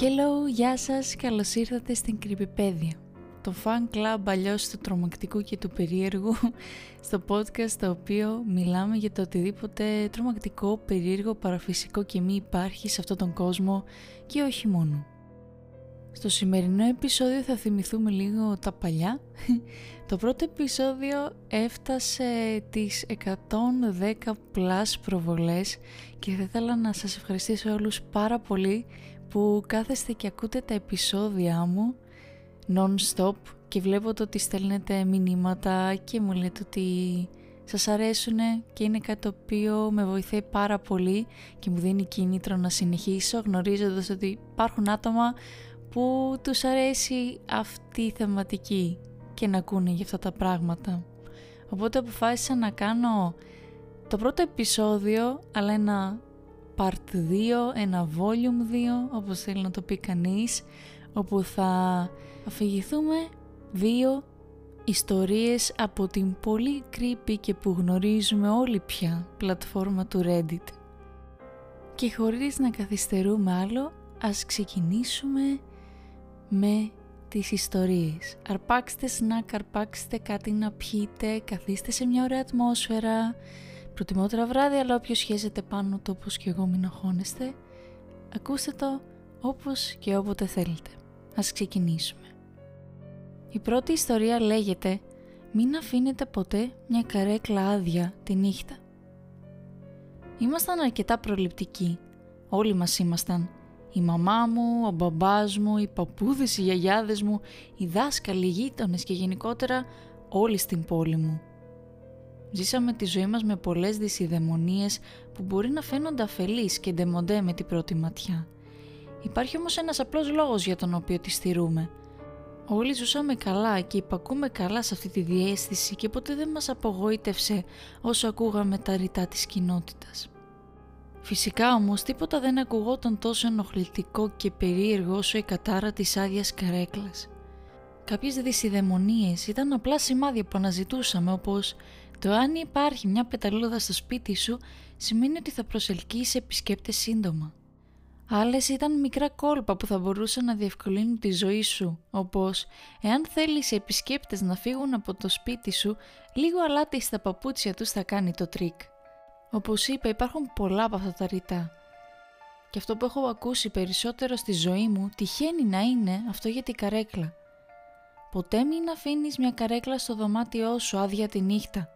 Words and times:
Hello, 0.00 0.48
γεια 0.48 0.76
σας, 0.76 1.16
καλώς 1.16 1.54
ήρθατε 1.54 1.94
στην 1.94 2.18
Κρυπηπέδια 2.18 2.92
Το 3.42 3.54
fan 3.64 3.96
club 3.96 4.20
αλλιώς 4.24 4.68
του 4.68 4.78
τρομακτικού 4.78 5.40
και 5.40 5.56
του 5.56 5.68
περίεργου 5.68 6.34
Στο 7.06 7.22
podcast 7.28 7.70
το 7.78 7.90
οποίο 7.90 8.42
μιλάμε 8.48 8.96
για 8.96 9.10
το 9.10 9.22
οτιδήποτε 9.22 10.08
τρομακτικό, 10.12 10.78
περίεργο, 10.78 11.34
παραφυσικό 11.34 12.02
και 12.02 12.20
μη 12.20 12.34
υπάρχει 12.34 12.88
σε 12.88 13.00
αυτόν 13.00 13.16
τον 13.16 13.32
κόσμο 13.32 13.84
και 14.26 14.42
όχι 14.42 14.68
μόνο. 14.68 15.06
Στο 16.12 16.28
σημερινό 16.28 16.84
επεισόδιο 16.84 17.42
θα 17.42 17.56
θυμηθούμε 17.56 18.10
λίγο 18.10 18.58
τα 18.58 18.72
παλιά. 18.72 19.20
Το 20.08 20.16
πρώτο 20.16 20.44
επεισόδιο 20.44 21.32
έφτασε 21.48 22.62
τις 22.70 23.04
110 23.24 24.32
plus 24.54 24.92
προβολές 25.04 25.76
και 26.18 26.30
θα 26.30 26.42
ήθελα 26.42 26.76
να 26.76 26.92
σας 26.92 27.16
ευχαριστήσω 27.16 27.72
όλους 27.72 28.02
πάρα 28.02 28.38
πολύ 28.38 28.86
που 29.30 29.62
κάθεστε 29.66 30.12
και 30.12 30.26
ακούτε 30.26 30.60
τα 30.60 30.74
επεισόδια 30.74 31.64
μου 31.66 31.94
non-stop 32.74 33.34
και 33.68 33.80
βλέπω 33.80 34.14
το 34.14 34.22
ότι 34.22 34.38
στέλνετε 34.38 35.04
μηνύματα 35.04 35.94
και 35.94 36.20
μου 36.20 36.32
λέτε 36.32 36.62
ότι 36.66 37.28
σας 37.64 37.88
αρέσουν 37.88 38.38
και 38.72 38.84
είναι 38.84 38.98
κάτι 38.98 39.20
το 39.20 39.34
οποίο 39.42 39.90
με 39.92 40.04
βοηθάει 40.04 40.42
πάρα 40.42 40.78
πολύ 40.78 41.26
και 41.58 41.70
μου 41.70 41.78
δίνει 41.78 42.04
κίνητρο 42.04 42.56
να 42.56 42.68
συνεχίσω 42.68 43.42
γνωρίζοντας 43.46 44.10
ότι 44.10 44.38
υπάρχουν 44.52 44.88
άτομα 44.88 45.34
που 45.90 46.34
τους 46.42 46.64
αρέσει 46.64 47.40
αυτή 47.50 48.02
η 48.02 48.12
θεματική 48.16 48.98
και 49.34 49.46
να 49.46 49.58
ακούνε 49.58 49.90
για 49.90 50.04
αυτά 50.04 50.18
τα 50.18 50.32
πράγματα. 50.32 51.02
Οπότε 51.68 51.98
αποφάσισα 51.98 52.54
να 52.54 52.70
κάνω 52.70 53.34
το 54.08 54.16
πρώτο 54.16 54.42
επεισόδιο, 54.42 55.40
αλλά 55.52 55.72
ένα 55.72 56.20
part 56.78 57.14
2, 57.14 57.20
ένα 57.74 58.08
volume 58.18 58.72
2, 59.12 59.16
όπως 59.16 59.40
θέλει 59.40 59.62
να 59.62 59.70
το 59.70 59.82
πει 59.82 59.96
κανείς, 59.96 60.62
όπου 61.12 61.42
θα 61.42 62.10
αφηγηθούμε 62.46 63.14
δύο 63.72 64.22
ιστορίες 64.84 65.74
από 65.78 66.06
την 66.06 66.36
πολύ 66.40 66.82
creepy 66.96 67.34
και 67.40 67.54
που 67.54 67.74
γνωρίζουμε 67.78 68.48
όλοι 68.48 68.80
πια 68.80 69.26
πλατφόρμα 69.36 70.06
του 70.06 70.22
Reddit. 70.24 70.72
Και 71.94 72.14
χωρίς 72.14 72.58
να 72.58 72.70
καθυστερούμε 72.70 73.52
άλλο, 73.52 73.92
ας 74.20 74.44
ξεκινήσουμε 74.44 75.58
με 76.48 76.90
τις 77.28 77.52
ιστορίες. 77.52 78.36
Αρπάξτε 78.48 79.06
σνακ, 79.06 79.54
αρπάξτε 79.54 80.18
κάτι 80.18 80.50
να 80.50 80.70
πιείτε, 80.70 81.40
καθίστε 81.44 81.90
σε 81.90 82.06
μια 82.06 82.22
ωραία 82.22 82.40
ατμόσφαιρα, 82.40 83.34
προτιμότερα 83.98 84.46
βράδυ, 84.46 84.76
αλλά 84.76 84.94
όποιος 84.94 85.20
χέζεται 85.20 85.62
πάνω 85.62 85.98
το 86.02 86.10
όπως 86.12 86.36
και 86.36 86.50
εγώ 86.50 86.66
μην 86.66 86.84
αγχώνεστε, 86.84 87.54
ακούστε 88.34 88.72
το 88.72 89.00
όπως 89.40 89.94
και 89.98 90.16
όποτε 90.16 90.46
θέλετε. 90.46 90.90
Ας 91.36 91.52
ξεκινήσουμε. 91.52 92.26
Η 93.48 93.58
πρώτη 93.58 93.92
ιστορία 93.92 94.40
λέγεται 94.40 95.00
«Μην 95.52 95.76
αφήνετε 95.76 96.26
ποτέ 96.26 96.70
μια 96.88 97.02
καρέκλα 97.02 97.68
άδεια 97.68 98.12
τη 98.22 98.34
νύχτα». 98.34 98.76
Ήμασταν 100.38 100.80
αρκετά 100.80 101.18
προληπτικοί. 101.18 101.98
Όλοι 102.48 102.74
μας 102.74 102.98
ήμασταν 102.98 103.50
η 103.92 104.00
μαμά 104.00 104.46
μου, 104.46 104.86
ο 104.86 104.90
μπαμπάς 104.90 105.58
μου, 105.58 105.78
οι 105.78 105.88
παππούδες, 105.88 106.58
οι 106.58 106.62
γιαγιάδες 106.62 107.22
μου, 107.22 107.40
οι 107.76 107.86
δάσκαλοι, 107.86 108.46
οι 108.46 108.50
γείτονες 108.50 109.04
και 109.04 109.12
γενικότερα 109.12 109.84
όλοι 110.28 110.58
στην 110.58 110.84
πόλη 110.84 111.16
μου. 111.16 111.40
Ζήσαμε 112.50 112.92
τη 112.92 113.04
ζωή 113.04 113.26
μας 113.26 113.42
με 113.42 113.56
πολλές 113.56 113.96
δυσιδαιμονίες 113.96 114.98
που 115.34 115.42
μπορεί 115.42 115.70
να 115.70 115.80
φαίνονται 115.80 116.22
αφελείς 116.22 116.78
και 116.78 116.92
ντεμοντέ 116.92 117.40
με 117.40 117.52
την 117.52 117.66
πρώτη 117.66 117.94
ματιά. 117.94 118.46
Υπάρχει 119.22 119.56
όμως 119.56 119.76
ένας 119.76 120.00
απλός 120.00 120.30
λόγος 120.30 120.64
για 120.64 120.76
τον 120.76 120.94
οποίο 120.94 121.18
τη 121.18 121.30
στηρούμε. 121.30 121.90
Όλοι 122.66 122.92
ζούσαμε 122.92 123.34
καλά 123.34 123.80
και 123.80 123.96
υπακούμε 123.96 124.48
καλά 124.48 124.82
σε 124.82 124.94
αυτή 124.94 125.08
τη 125.08 125.20
διέστηση 125.20 125.94
και 125.94 126.08
ποτέ 126.08 126.34
δεν 126.34 126.48
μας 126.48 126.68
απογοήτευσε 126.68 127.64
όσο 128.00 128.28
ακούγαμε 128.28 128.78
τα 128.78 128.96
ρητά 128.96 129.26
της 129.26 129.46
κοινότητας. 129.46 130.28
Φυσικά 131.20 131.74
όμως 131.74 132.02
τίποτα 132.02 132.40
δεν 132.40 132.58
ακουγόταν 132.58 133.18
τόσο 133.18 133.46
ενοχλητικό 133.46 134.30
και 134.36 134.50
περίεργο 134.50 135.16
όσο 135.16 135.38
η 135.38 135.42
κατάρα 135.42 135.92
της 135.92 136.16
άδεια 136.16 136.44
καρέκλας. 136.54 137.28
Κάποιες 138.04 138.34
δυσιδαιμονίες 138.34 139.46
ήταν 139.46 139.72
απλά 139.72 139.98
σημάδια 139.98 140.44
που 140.44 140.50
αναζητούσαμε 140.52 141.32
όπως 141.32 141.76
το 142.18 142.32
αν 142.32 142.54
υπάρχει 142.54 143.06
μια 143.06 143.24
πεταλούδα 143.24 143.78
στο 143.78 143.92
σπίτι 143.92 144.36
σου 144.36 144.58
σημαίνει 144.96 145.36
ότι 145.38 145.50
θα 145.50 145.64
προσελκύσει 145.64 146.38
επισκέπτες 146.38 146.96
σύντομα. 146.96 147.52
Άλλες 148.30 148.68
ήταν 148.68 149.00
μικρά 149.00 149.28
κόλπα 149.28 149.76
που 149.76 149.86
θα 149.86 149.98
μπορούσαν 149.98 150.44
να 150.44 150.54
διευκολύνουν 150.54 151.18
τη 151.18 151.32
ζωή 151.32 151.62
σου, 151.62 152.04
όπως 152.10 152.66
εάν 153.00 153.26
θέλεις 153.26 153.70
οι 153.70 153.74
επισκέπτες 153.74 154.40
να 154.40 154.54
φύγουν 154.54 154.94
από 154.94 155.14
το 155.14 155.28
σπίτι 155.28 155.72
σου, 155.72 155.96
λίγο 156.34 156.62
αλάτι 156.62 157.00
στα 157.00 157.18
παπούτσια 157.18 157.74
τους 157.74 157.90
θα 157.90 158.02
κάνει 158.02 158.32
το 158.32 158.46
τρικ. 158.46 158.74
Όπως 159.50 159.88
είπα 159.88 160.08
υπάρχουν 160.08 160.52
πολλά 160.54 160.84
από 160.84 160.96
αυτά 160.96 161.12
τα 161.12 161.26
ρητά. 161.26 161.70
Και 162.70 162.78
αυτό 162.78 162.96
που 162.96 163.04
έχω 163.04 163.20
ακούσει 163.20 163.70
περισσότερο 163.70 164.36
στη 164.36 164.52
ζωή 164.52 164.88
μου 164.88 165.10
τυχαίνει 165.16 165.64
να 165.64 165.80
είναι 165.80 166.24
αυτό 166.28 166.48
για 166.48 166.62
την 166.62 166.74
καρέκλα. 166.74 167.32
Ποτέ 168.30 168.64
μην 168.64 168.88
αφήνεις 168.90 169.38
μια 169.38 169.50
καρέκλα 169.50 169.98
στο 169.98 170.14
δωμάτιό 170.14 170.78
σου 170.78 170.98
άδεια 170.98 171.28
τη 171.28 171.40
νύχτα. 171.40 171.88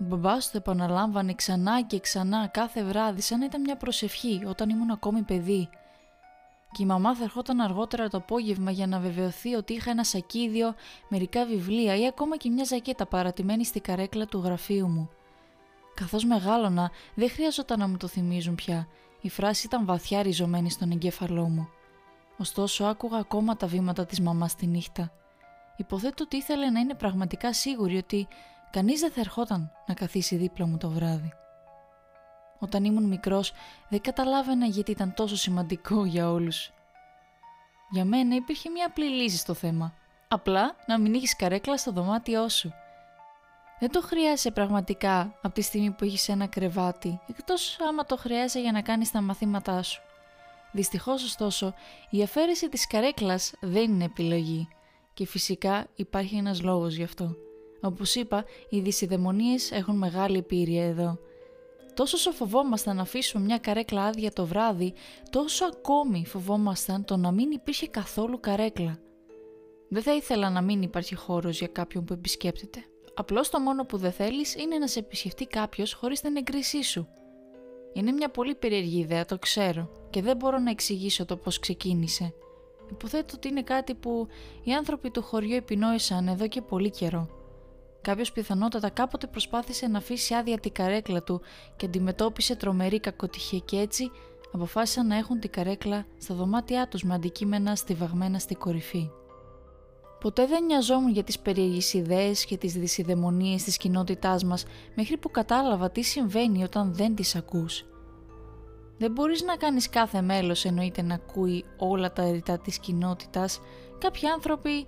Ο 0.00 0.04
μπαμπάς 0.04 0.50
του 0.50 0.56
επαναλάμβανε 0.56 1.34
ξανά 1.34 1.82
και 1.82 2.00
ξανά 2.00 2.46
κάθε 2.46 2.84
βράδυ 2.84 3.20
σαν 3.20 3.38
να 3.38 3.44
ήταν 3.44 3.60
μια 3.60 3.76
προσευχή 3.76 4.42
όταν 4.46 4.70
ήμουν 4.70 4.90
ακόμη 4.90 5.22
παιδί. 5.22 5.68
Και 6.72 6.82
η 6.82 6.86
μαμά 6.86 7.14
θα 7.14 7.24
ερχόταν 7.24 7.60
αργότερα 7.60 8.08
το 8.08 8.16
απόγευμα 8.16 8.70
για 8.70 8.86
να 8.86 8.98
βεβαιωθεί 8.98 9.54
ότι 9.54 9.72
είχα 9.72 9.90
ένα 9.90 10.04
σακίδιο, 10.04 10.74
μερικά 11.08 11.44
βιβλία 11.44 11.96
ή 11.96 12.06
ακόμα 12.06 12.36
και 12.36 12.50
μια 12.50 12.64
ζακέτα 12.64 13.06
παρατημένη 13.06 13.64
στη 13.64 13.80
καρέκλα 13.80 14.26
του 14.26 14.40
γραφείου 14.44 14.86
μου. 14.86 15.10
Καθώς 15.94 16.24
μεγάλωνα, 16.24 16.90
δεν 17.14 17.30
χρειαζόταν 17.30 17.78
να 17.78 17.88
μου 17.88 17.96
το 17.96 18.06
θυμίζουν 18.06 18.54
πια. 18.54 18.88
Η 19.20 19.28
φράση 19.28 19.66
ήταν 19.66 19.86
βαθιά 19.86 20.22
ριζωμένη 20.22 20.70
στον 20.70 20.90
εγκέφαλό 20.90 21.48
μου. 21.48 21.68
Ωστόσο, 22.38 22.84
άκουγα 22.84 23.18
ακόμα 23.18 23.56
τα 23.56 23.66
βήματα 23.66 24.06
της 24.06 24.20
μαμάς 24.20 24.54
τη 24.54 24.66
νύχτα. 24.66 25.12
Υποθέτω 25.76 26.24
ότι 26.24 26.36
ήθελε 26.36 26.70
να 26.70 26.80
είναι 26.80 26.94
πραγματικά 26.94 27.52
σίγουρη 27.52 27.96
ότι 27.96 28.28
κανείς 28.70 29.00
δεν 29.00 29.10
θα 29.10 29.20
ερχόταν 29.20 29.72
να 29.86 29.94
καθίσει 29.94 30.36
δίπλα 30.36 30.66
μου 30.66 30.76
το 30.76 30.90
βράδυ. 30.90 31.32
Όταν 32.58 32.84
ήμουν 32.84 33.04
μικρός, 33.04 33.52
δεν 33.88 34.00
καταλάβαινα 34.00 34.66
γιατί 34.66 34.90
ήταν 34.90 35.14
τόσο 35.14 35.36
σημαντικό 35.36 36.04
για 36.04 36.30
όλους. 36.30 36.72
Για 37.90 38.04
μένα 38.04 38.34
υπήρχε 38.34 38.70
μια 38.70 38.86
απλή 38.86 39.08
λύση 39.08 39.36
στο 39.36 39.54
θέμα. 39.54 39.94
Απλά 40.28 40.76
να 40.86 40.98
μην 40.98 41.14
έχεις 41.14 41.36
καρέκλα 41.36 41.76
στο 41.76 41.92
δωμάτιό 41.92 42.48
σου– 42.48 42.72
δεν 43.80 43.90
το 43.90 44.00
χρειάζεσαι 44.02 44.50
πραγματικά 44.50 45.38
από 45.42 45.54
τη 45.54 45.60
στιγμή 45.62 45.90
που 45.90 46.04
έχεις 46.04 46.28
ένα 46.28 46.46
κρεβάτι, 46.46 47.20
εκτός 47.28 47.76
άμα 47.88 48.04
το 48.04 48.16
χρειάζεσαι 48.16 48.60
για 48.60 48.72
να 48.72 48.82
κάνεις 48.82 49.10
τα 49.10 49.20
μαθήματά 49.20 49.82
σου. 49.82 50.02
Δυστυχώς 50.72 51.24
ωστόσο, 51.24 51.74
η 52.10 52.22
αφαίρεση 52.22 52.68
της 52.68 52.86
καρέκλας 52.86 53.52
δεν 53.60 53.82
είναι 53.82 54.04
επιλογή 54.04 54.68
και 55.14 55.26
φυσικά 55.26 55.86
υπάρχει 55.94 56.36
ένας 56.36 56.62
λόγος 56.62 56.94
γι' 56.94 57.02
αυτό. 57.02 57.36
Όπως 57.80 58.14
είπα, 58.14 58.44
οι 58.68 58.80
δυσιδαιμονίες 58.80 59.70
έχουν 59.70 59.96
μεγάλη 59.96 60.42
πύρια 60.42 60.84
εδώ. 60.84 61.18
Τόσο 61.94 62.16
όσο 62.16 62.30
φοβόμασταν 62.30 62.96
να 62.96 63.02
αφήσουμε 63.02 63.44
μια 63.44 63.58
καρέκλα 63.58 64.04
άδεια 64.04 64.32
το 64.32 64.46
βράδυ, 64.46 64.92
τόσο 65.30 65.64
ακόμη 65.64 66.26
φοβόμασταν 66.26 67.04
το 67.04 67.16
να 67.16 67.30
μην 67.32 67.50
υπήρχε 67.50 67.86
καθόλου 67.86 68.40
καρέκλα. 68.40 68.98
Δεν 69.88 70.02
θα 70.02 70.14
ήθελα 70.14 70.50
να 70.50 70.60
μην 70.60 70.82
υπάρχει 70.82 71.14
χώρος 71.14 71.58
για 71.58 71.66
κάποιον 71.66 72.04
που 72.04 72.12
επισκέπτεται. 72.12 72.84
Απλώς 73.14 73.50
το 73.50 73.60
μόνο 73.60 73.84
που 73.84 73.96
δεν 73.96 74.12
θέλεις 74.12 74.54
είναι 74.54 74.78
να 74.78 74.86
σε 74.86 74.98
επισκεφτεί 74.98 75.46
κάποιος 75.46 75.92
χωρίς 75.92 76.20
την 76.20 76.36
εγκρίσή 76.36 76.82
σου. 76.82 77.08
Είναι 77.92 78.12
μια 78.12 78.30
πολύ 78.30 78.54
περίεργη 78.54 78.98
ιδέα, 78.98 79.24
το 79.24 79.38
ξέρω, 79.38 79.90
και 80.10 80.22
δεν 80.22 80.36
μπορώ 80.36 80.58
να 80.58 80.70
εξηγήσω 80.70 81.24
το 81.24 81.36
πώς 81.36 81.58
ξεκίνησε. 81.58 82.34
Υποθέτω 82.90 83.34
ότι 83.36 83.48
είναι 83.48 83.62
κάτι 83.62 83.94
που 83.94 84.26
οι 84.62 84.72
άνθρωποι 84.72 85.10
του 85.10 85.22
χωριού 85.22 85.54
επινόησαν 85.54 86.28
εδώ 86.28 86.48
και 86.48 86.62
πολύ 86.62 86.90
καιρό. 86.90 87.39
Κάποιος 88.02 88.32
πιθανότατα 88.32 88.90
κάποτε 88.90 89.26
προσπάθησε 89.26 89.86
να 89.86 89.98
αφήσει 89.98 90.34
άδεια 90.34 90.58
την 90.58 90.72
καρέκλα 90.72 91.22
του 91.22 91.40
και 91.76 91.86
αντιμετώπισε 91.86 92.56
τρομερή 92.56 93.00
κακοτυχία 93.00 93.58
και 93.58 93.76
έτσι 93.76 94.10
αποφάσισαν 94.52 95.06
να 95.06 95.16
έχουν 95.16 95.40
την 95.40 95.50
καρέκλα 95.50 96.06
στα 96.18 96.34
δωμάτια 96.34 96.88
τους 96.88 97.02
με 97.02 97.14
αντικείμενα 97.14 97.76
στιβαγμένα 97.76 98.38
στη 98.38 98.54
κορυφή. 98.54 99.10
Ποτέ 100.20 100.46
δεν 100.46 100.64
νοιαζόμουν 100.64 101.12
για 101.12 101.24
τις 101.24 101.38
περίεργες 101.38 101.92
ιδέες 101.92 102.44
και 102.44 102.56
τις 102.56 102.72
δυσιδαιμονίες 102.72 103.62
της 103.62 103.76
κοινότητάς 103.76 104.44
μας 104.44 104.64
μέχρι 104.94 105.16
που 105.16 105.30
κατάλαβα 105.30 105.90
τι 105.90 106.02
συμβαίνει 106.02 106.62
όταν 106.62 106.94
δεν 106.94 107.14
τις 107.14 107.36
ακούς. 107.36 107.84
Δεν 108.98 109.12
μπορείς 109.12 109.42
να 109.42 109.56
κάνεις 109.56 109.88
κάθε 109.88 110.20
μέλος 110.20 110.64
εννοείται 110.64 111.02
να 111.02 111.14
ακούει 111.14 111.64
όλα 111.78 112.12
τα 112.12 112.30
ρητά 112.30 112.58
της 112.58 112.78
κοινότητας. 112.78 113.60
Κάποιοι 113.98 114.28
άνθρωποι 114.28 114.86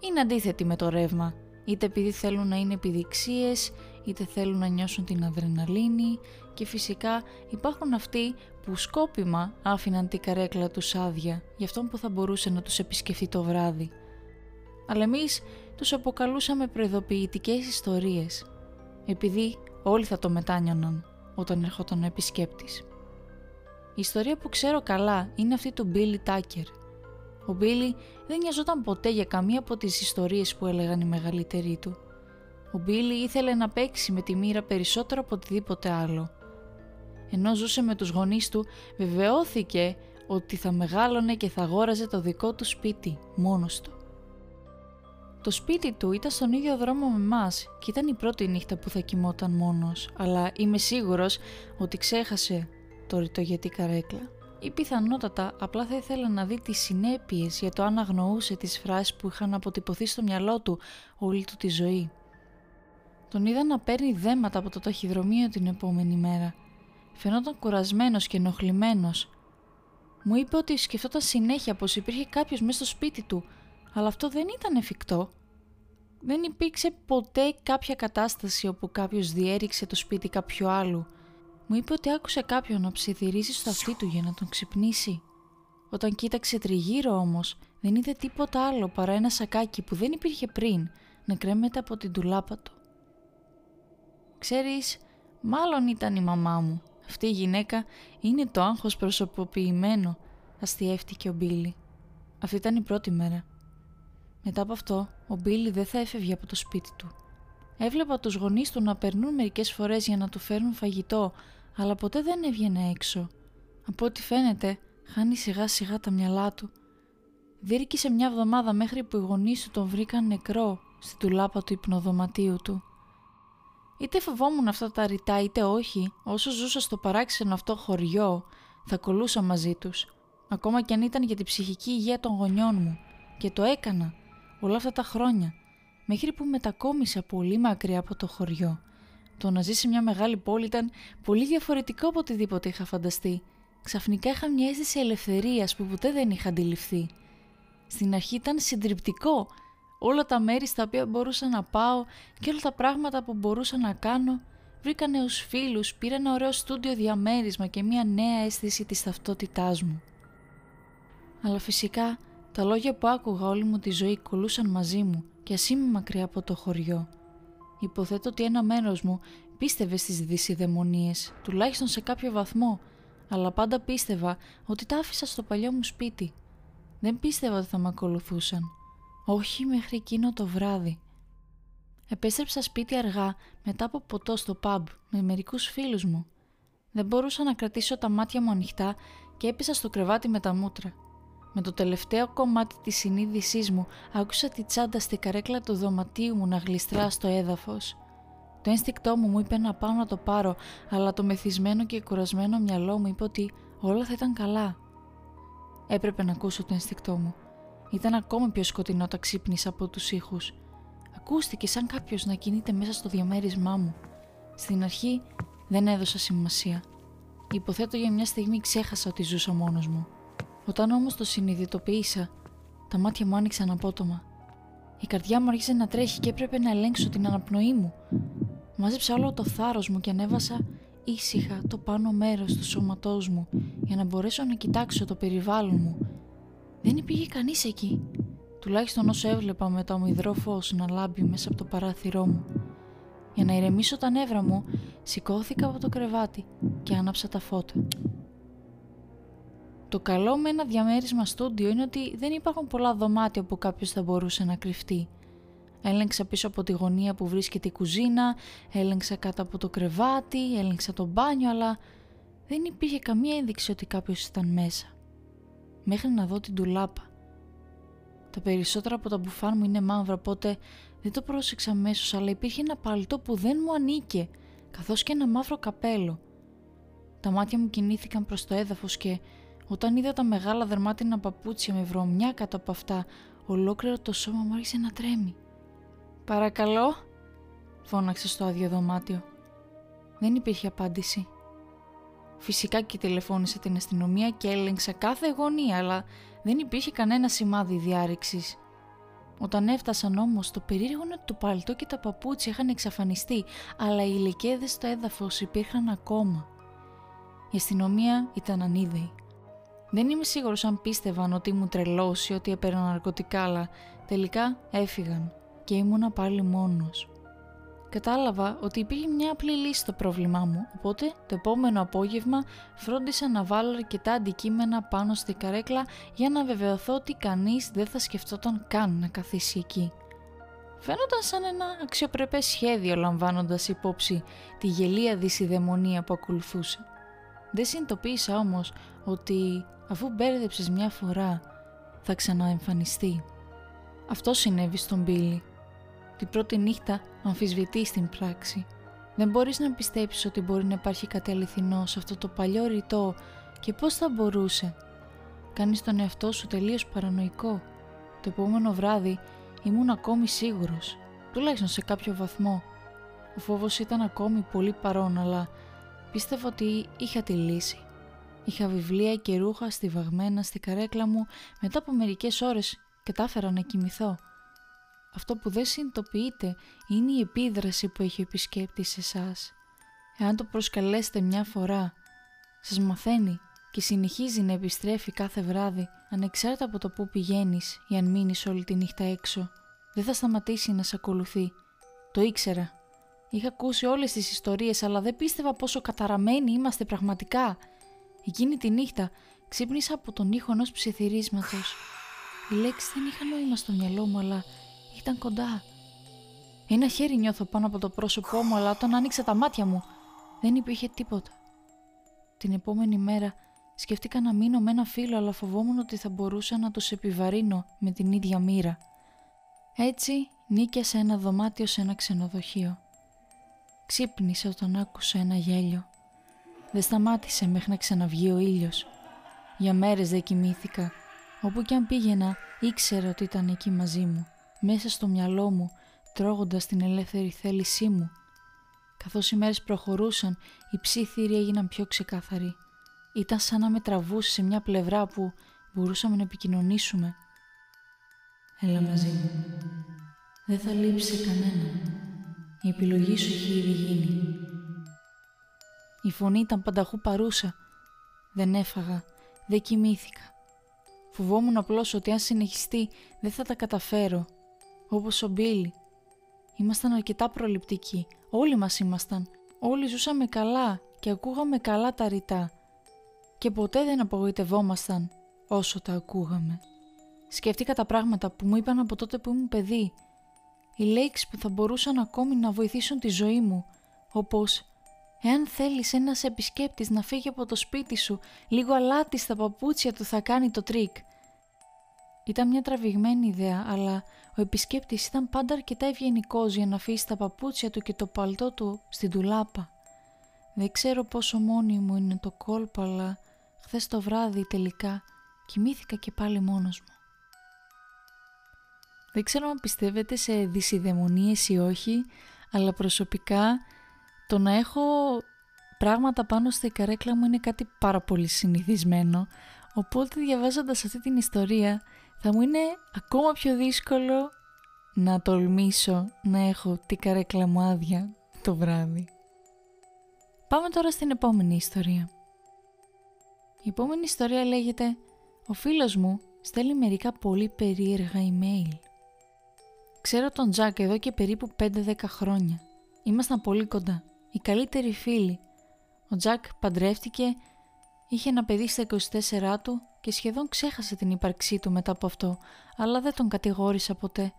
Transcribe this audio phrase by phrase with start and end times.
[0.00, 3.72] είναι αντίθετοι με το ρεύμα, είτε επειδή θέλουν να είναι επιδειξίες,
[4.04, 6.18] είτε θέλουν να νιώσουν την αδρεναλίνη
[6.54, 12.08] και φυσικά υπάρχουν αυτοί που σκόπιμα άφηναν την καρέκλα τους άδεια για αυτόν που θα
[12.08, 13.90] μπορούσε να τους επισκεφτεί το βράδυ.
[14.86, 15.42] Αλλά εμείς
[15.76, 18.46] τους αποκαλούσαμε προειδοποιητικές ιστορίες,
[19.06, 21.04] επειδή όλοι θα το μετάνιωναν
[21.34, 22.78] όταν ερχόταν ο επισκέπτης.
[23.94, 26.66] Η ιστορία που ξέρω καλά είναι αυτή του Billy Tucker.
[27.46, 27.94] Ο Billy
[28.26, 31.96] δεν νοιαζόταν ποτέ για καμία από τις ιστορίες που έλεγαν οι μεγαλύτεροι του.
[32.74, 36.30] Ο Billy ήθελε να παίξει με τη μοίρα περισσότερο από οτιδήποτε άλλο.
[37.30, 38.66] Ενώ ζούσε με τους γονείς του,
[38.98, 39.96] βεβαιώθηκε
[40.26, 43.92] ότι θα μεγάλωνε και θα αγόραζε το δικό του σπίτι, μόνος του.
[45.42, 48.90] Το σπίτι του ήταν στον ίδιο δρόμο με εμάς και ήταν η πρώτη νύχτα που
[48.90, 51.38] θα κοιμόταν μόνος, αλλά είμαι σίγουρος
[51.78, 52.68] ότι ξέχασε
[53.06, 54.30] το ρητό για την καρέκλα.
[54.64, 59.14] Ή πιθανότατα απλά θα ήθελα να δει τις συνέπειες για το αν αγνοούσε τις φράσεις
[59.14, 60.78] που είχαν αποτυπωθεί στο μυαλό του
[61.18, 62.10] όλη του τη ζωή.
[63.28, 66.54] Τον είδα να παίρνει δέματα από το ταχυδρομείο την επόμενη μέρα.
[67.12, 69.28] Φαινόταν κουρασμένος και ενοχλημένος.
[70.22, 73.44] Μου είπε ότι σκεφτόταν συνέχεια πως υπήρχε κάποιος μέσα στο σπίτι του,
[73.92, 75.30] αλλά αυτό δεν ήταν εφικτό.
[76.20, 81.06] Δεν υπήρξε ποτέ κάποια κατάσταση όπου κάποιος διέριξε το σπίτι κάποιου άλλου.
[81.72, 85.22] Μου είπε ότι άκουσε κάποιον να ψιθυρίζει στο αυτί του για να τον ξυπνήσει.
[85.90, 90.90] Όταν κοίταξε τριγύρω όμως, δεν είδε τίποτα άλλο παρά ένα σακάκι που δεν υπήρχε πριν
[91.24, 92.72] να κρέμεται από την τουλάπα του.
[94.38, 94.98] Ξέρεις,
[95.40, 96.82] μάλλον ήταν η μαμά μου.
[97.08, 97.84] Αυτή η γυναίκα
[98.20, 100.16] είναι το άγχος προσωποποιημένο,
[100.60, 101.74] αστιεύτηκε ο Μπίλι.
[102.42, 103.44] Αυτή ήταν η πρώτη μέρα.
[104.42, 107.10] Μετά από αυτό, ο Μπίλι δεν θα έφευγε από το σπίτι του.
[107.78, 111.32] Έβλεπα τους γονείς του να περνούν μερικές φορές για να του φέρουν φαγητό,
[111.76, 113.28] αλλά ποτέ δεν έβγαινε έξω.
[113.86, 116.70] Από ό,τι φαίνεται, χάνει σιγά σιγά τα μυαλά του.
[117.60, 122.56] Δίρκησε μια εβδομάδα μέχρι που οι γονείς του τον βρήκαν νεκρό στην τουλάπα του υπνοδωματίου
[122.64, 122.82] του.
[123.98, 128.44] Είτε φοβόμουν αυτά τα ρητά είτε όχι, όσο ζούσα στο παράξενο αυτό χωριό,
[128.86, 130.06] θα κολούσα μαζί τους,
[130.48, 132.98] ακόμα και αν ήταν για την ψυχική υγεία των γονιών μου.
[133.38, 134.14] Και το έκανα,
[134.60, 135.54] όλα αυτά τα χρόνια,
[136.06, 138.80] μέχρι που μετακόμισα πολύ μακριά από το χωριό.
[139.42, 140.90] Το να ζει σε μια μεγάλη πόλη ήταν
[141.24, 143.42] πολύ διαφορετικό από οτιδήποτε είχα φανταστεί.
[143.82, 147.08] Ξαφνικά είχα μια αίσθηση ελευθερίας που ποτέ δεν είχα αντιληφθεί.
[147.86, 149.48] Στην αρχή ήταν συντριπτικό
[149.98, 152.04] όλα τα μέρη στα οποία μπορούσα να πάω
[152.40, 154.40] και όλα τα πράγματα που μπορούσα να κάνω.
[154.82, 160.02] Βρήκα νέους φίλους, πήρα ένα ωραίο στούντιο διαμέρισμα και μια νέα αίσθηση της ταυτότητάς μου.
[161.42, 162.18] Αλλά φυσικά
[162.52, 166.24] τα λόγια που άκουγα όλη μου τη ζωή κολούσαν μαζί μου και ας είμαι μακριά
[166.24, 167.08] από το χωριό.
[167.82, 169.20] Υποθέτω ότι ένα μέρος μου
[169.58, 172.80] πίστευε στις δυσιδαιμονίες, τουλάχιστον σε κάποιο βαθμό,
[173.28, 176.32] αλλά πάντα πίστευα ότι τα άφησα στο παλιό μου σπίτι.
[177.00, 178.60] Δεν πίστευα ότι θα με ακολουθούσαν.
[179.24, 180.98] Όχι μέχρι εκείνο το βράδυ.
[182.08, 186.26] Επέστρεψα σπίτι αργά μετά από ποτό στο pub με μερικούς φίλους μου.
[186.92, 188.96] Δεν μπορούσα να κρατήσω τα μάτια μου ανοιχτά
[189.36, 190.94] και έπεσα στο κρεβάτι με τα μούτρα.
[191.52, 196.46] Με το τελευταίο κομμάτι της συνείδησής μου άκουσα τη τσάντα στη καρέκλα του δωματίου μου
[196.46, 197.96] να γλιστρά στο έδαφος.
[198.62, 200.56] Το ένστικτό μου μου είπε να πάω να το πάρω,
[200.90, 204.76] αλλά το μεθυσμένο και κουρασμένο μυαλό μου είπε ότι όλα θα ήταν καλά.
[205.86, 207.34] Έπρεπε να ακούσω το ένστικτό μου.
[207.90, 210.54] Ήταν ακόμα πιο σκοτεινό όταν ξύπνησα από τους ήχους.
[211.16, 213.94] Ακούστηκε σαν κάποιος να κινείται μέσα στο διαμέρισμά μου.
[214.54, 215.22] Στην αρχή
[215.68, 216.82] δεν έδωσα σημασία.
[217.52, 220.06] Υποθέτω για μια στιγμή ξέχασα ότι ζούσα μόνος μου.
[220.66, 222.30] Όταν όμως το συνειδητοποίησα,
[222.88, 224.22] τα μάτια μου άνοιξαν απότομα.
[225.00, 227.92] Η καρδιά μου άρχισε να τρέχει και έπρεπε να ελέγξω την αναπνοή μου.
[228.76, 230.60] Μάζεψα όλο το θάρρος μου και ανέβασα
[231.04, 233.48] ήσυχα το πάνω μέρος του σώματός μου
[233.84, 235.96] για να μπορέσω να κοιτάξω το περιβάλλον μου.
[236.82, 238.00] Δεν υπήρχε κανείς εκεί,
[238.60, 242.44] τουλάχιστον όσο έβλεπα με το αμυδρό φως να λάμπει μέσα από το παράθυρό μου.
[243.34, 244.64] Για να ηρεμήσω τα νεύρα μου,
[245.02, 246.44] σηκώθηκα από το κρεβάτι
[246.82, 247.74] και άναψα τα φώτα.
[249.92, 254.02] Το καλό με ένα διαμέρισμα στούντιο είναι ότι δεν υπάρχουν πολλά δωμάτια που κάποιος θα
[254.02, 255.08] μπορούσε να κρυφτεί.
[255.82, 258.36] Έλεγξα πίσω από τη γωνία που βρίσκεται η κουζίνα,
[258.72, 261.78] έλεγξα κάτω από το κρεβάτι, έλεγξα το μπάνιο, αλλά
[262.48, 264.86] δεν υπήρχε καμία ένδειξη ότι κάποιος ήταν μέσα.
[265.84, 267.02] Μέχρι να δω την τουλάπα.
[268.30, 270.56] Τα περισσότερα από τα μπουφάν μου είναι μαύρα, οπότε
[271.02, 274.28] δεν το πρόσεξα αμέσως, αλλά υπήρχε ένα παλτό που δεν μου ανήκε,
[274.70, 276.20] καθώς και ένα μαύρο καπέλο.
[277.20, 279.20] Τα μάτια μου κινήθηκαν προς το έδαφος και
[279.68, 283.06] όταν είδα τα μεγάλα δερμάτινα παπούτσια με βρωμιά κάτω από αυτά,
[283.46, 285.34] ολόκληρο το σώμα μου άρχισε να τρέμει.
[286.24, 286.94] «Παρακαλώ»,
[287.82, 289.22] φώναξε στο άδειο δωμάτιο.
[290.18, 291.26] Δεν υπήρχε απάντηση.
[292.38, 296.04] Φυσικά και τηλεφώνησα την αστυνομία και έλεγξα κάθε γωνία, αλλά
[296.42, 298.56] δεν υπήρχε κανένα σημάδι διάρρηξης.
[299.38, 303.44] Όταν έφτασαν όμως το περίεργο ότι το παλτό και τα παπούτσια είχαν εξαφανιστεί
[303.78, 306.46] αλλά οι λεκέδες στο έδαφος υπήρχαν ακόμα.
[307.50, 309.12] Η αστυνομία ήταν ανίδεη.
[309.94, 313.68] Δεν είμαι σίγουρος αν πίστευαν ότι ήμουν τρελός ή ότι έπαιρνα ναρκωτικά αλλά
[314.06, 315.32] τελικά έφυγαν
[315.64, 317.08] και ήμουνα πάλι μόνος.
[317.88, 322.44] Κατάλαβα ότι υπήρχε μια απλή λύση στο πρόβλημά μου, οπότε το επόμενο απόγευμα
[322.74, 327.98] φρόντισα να βάλω αρκετά αντικείμενα πάνω στη καρέκλα για να βεβαιωθώ ότι κανείς δεν θα
[327.98, 329.92] σκεφτόταν καν να καθίσει εκεί.
[330.78, 334.22] Φαίνονταν σαν ένα αξιοπρεπές σχέδιο λαμβάνοντας υπόψη
[334.58, 336.78] τη γελία δυσιδαιμονία που ακολουθούσε.
[337.50, 338.72] Δεν συνειδητοποίησα όμως
[339.04, 341.40] ότι αφού μπέρδεψες μια φορά
[342.02, 343.24] θα ξαναεμφανιστεί.
[344.10, 345.42] Αυτό συνέβη στον Μπίλι
[346.16, 348.66] την πρώτη νύχτα αμφισβητεί στην πράξη.
[349.16, 353.14] Δεν μπορείς να πιστέψεις ότι μπορεί να υπάρχει κάτι αληθινό σε αυτό το παλιό ρητό
[353.60, 354.74] και πώς θα μπορούσε.
[355.52, 357.62] Κάνεις τον εαυτό σου τελείως παρανοϊκό.
[358.22, 359.18] Το επόμενο βράδυ
[359.62, 360.96] ήμουν ακόμη σίγουρος,
[361.32, 362.62] τουλάχιστον σε κάποιο βαθμό.
[363.36, 365.48] Ο φόβος ήταν ακόμη πολύ παρόν, αλλά
[366.12, 367.78] πίστευα ότι είχα τη λύση.
[368.44, 371.26] Είχα βιβλία και ρούχα στιβαγμένα στη καρέκλα μου
[371.60, 374.16] μετά από μερικές ώρες κατάφερα να κοιμηθώ.
[375.14, 376.56] Αυτό που δεν συνειδητοποιείτε
[376.88, 379.52] είναι η επίδραση που έχει ο επισκέπτης σε εσάς.
[380.18, 381.92] Εάν το προσκαλέσετε μια φορά,
[382.60, 388.04] σας μαθαίνει και συνεχίζει να επιστρέφει κάθε βράδυ ανεξάρτητα από το που πηγαίνεις ή αν
[388.04, 389.50] μείνεις όλη τη νύχτα έξω.
[389.94, 391.52] Δεν θα σταματήσει να σε ακολουθεί.
[392.12, 392.72] Το ήξερα.
[393.30, 397.56] Είχα ακούσει όλες τις ιστορίες αλλά δεν πίστευα πόσο καταραμένοι είμαστε πραγματικά.
[398.26, 399.10] Εκείνη τη νύχτα
[399.48, 401.74] ξύπνησα από τον ήχο ενός ψιθυρίσματος.
[402.50, 404.44] Οι λέξεις δεν είχαν νόημα στο μυαλό μου αλλά
[404.98, 405.62] ήταν κοντά.
[406.68, 409.82] Ένα χέρι νιώθω πάνω από το πρόσωπό μου, αλλά όταν άνοιξα τα μάτια μου,
[410.40, 411.30] δεν υπήρχε τίποτα.
[412.36, 413.34] Την επόμενη μέρα
[413.74, 417.90] σκέφτηκα να μείνω με ένα φίλο, αλλά φοβόμουν ότι θα μπορούσα να τους επιβαρύνω με
[417.90, 418.78] την ίδια μοίρα.
[419.76, 420.12] Έτσι
[420.46, 422.78] νίκιασα ένα δωμάτιο σε ένα ξενοδοχείο.
[423.86, 425.86] Ξύπνησα όταν άκουσα ένα γέλιο.
[426.72, 428.86] Δεν σταμάτησε μέχρι να ξαναβγεί ο ήλιος.
[429.58, 430.92] Για μέρες δεν κοιμήθηκα.
[431.40, 434.26] Όπου κι αν πήγαινα ήξερα ότι ήταν εκεί μαζί μου
[434.60, 435.70] μέσα στο μυαλό μου,
[436.14, 438.10] τρώγοντας την ελεύθερη θέλησή μου.
[438.96, 440.38] Καθώς οι μέρες προχωρούσαν,
[440.70, 442.54] οι ψήθυροι έγιναν πιο ξεκάθαροι.
[443.14, 445.32] Ήταν σαν να με τραβούσε σε μια πλευρά που
[445.72, 447.14] μπορούσαμε να επικοινωνήσουμε.
[448.60, 449.30] Έλα μαζί μου.
[450.46, 451.70] Δεν θα λείψει κανένα.
[452.60, 454.36] Η επιλογή σου έχει ήδη γίνει.
[456.02, 457.54] Η φωνή ήταν πανταχού παρούσα.
[458.34, 459.04] Δεν έφαγα,
[459.46, 460.20] δεν κοιμήθηκα.
[461.12, 462.88] Φοβόμουν απλώς ότι αν συνεχιστεί
[463.20, 464.26] δεν θα τα καταφέρω
[464.88, 465.74] όπως ο Μπίλι.
[466.56, 469.28] Ήμασταν αρκετά προληπτικοί, όλοι μας ήμασταν.
[469.58, 472.50] Όλοι ζούσαμε καλά και ακούγαμε καλά τα ρητά.
[473.38, 475.10] Και ποτέ δεν απογοητευόμασταν
[475.48, 476.60] όσο τα ακούγαμε.
[477.28, 479.92] Σκέφτηκα τα πράγματα που μου είπαν από τότε που ήμουν παιδί.
[480.76, 483.64] Οι λέξεις που θα μπορούσαν ακόμη να βοηθήσουν τη ζωή μου,
[484.12, 484.71] όπως
[485.22, 490.04] «Εάν θέλεις ένας επισκέπτης να φύγει από το σπίτι σου, λίγο αλάτι στα παπούτσια του
[490.04, 490.96] θα κάνει το τρικ».
[492.24, 494.04] Ήταν μια τραβηγμένη ιδέα, αλλά
[494.36, 498.52] ο επισκέπτης ήταν πάντα αρκετά ευγενικός για να αφήσει τα παπούτσια του και το παλτό
[498.52, 499.70] του στην τουλάπα.
[500.54, 503.18] Δεν ξέρω πόσο μόνη μου είναι το κόλπο, αλλά
[503.62, 505.02] χθες το βράδυ τελικά
[505.46, 506.94] κοιμήθηκα και πάλι μόνος μου.
[509.12, 512.04] Δεν ξέρω αν πιστεύετε σε δυσιδαιμονίες ή όχι,
[512.50, 513.60] αλλά προσωπικά
[514.32, 514.82] το να έχω
[515.78, 519.26] πράγματα πάνω στη καρέκλα μου είναι κάτι πάρα πολύ συνηθισμένο,
[519.74, 521.82] οπότε διαβάζοντας αυτή την ιστορία
[522.18, 522.58] θα μου είναι
[522.94, 524.30] ακόμα πιο δύσκολο
[524.94, 529.08] να τολμήσω να έχω την καρέκλα μου άδεια το βράδυ.
[530.48, 532.10] Πάμε τώρα στην επόμενη ιστορία.
[533.62, 534.96] Η επόμενη ιστορία λέγεται
[535.46, 538.78] «Ο φίλος μου στέλνει μερικά πολύ περίεργα email».
[540.00, 542.60] Ξέρω τον Τζακ εδώ και περίπου 5-10 χρόνια.
[543.02, 544.02] Ήμασταν πολύ κοντά.
[544.32, 545.40] Οι καλύτεροι φίλοι.
[546.08, 547.24] Ο Τζακ παντρεύτηκε,
[548.08, 552.38] είχε ένα παιδί στα 24 του και σχεδόν ξέχασε την ύπαρξή του μετά από αυτό,
[552.76, 554.32] αλλά δεν τον κατηγόρησα ποτέ.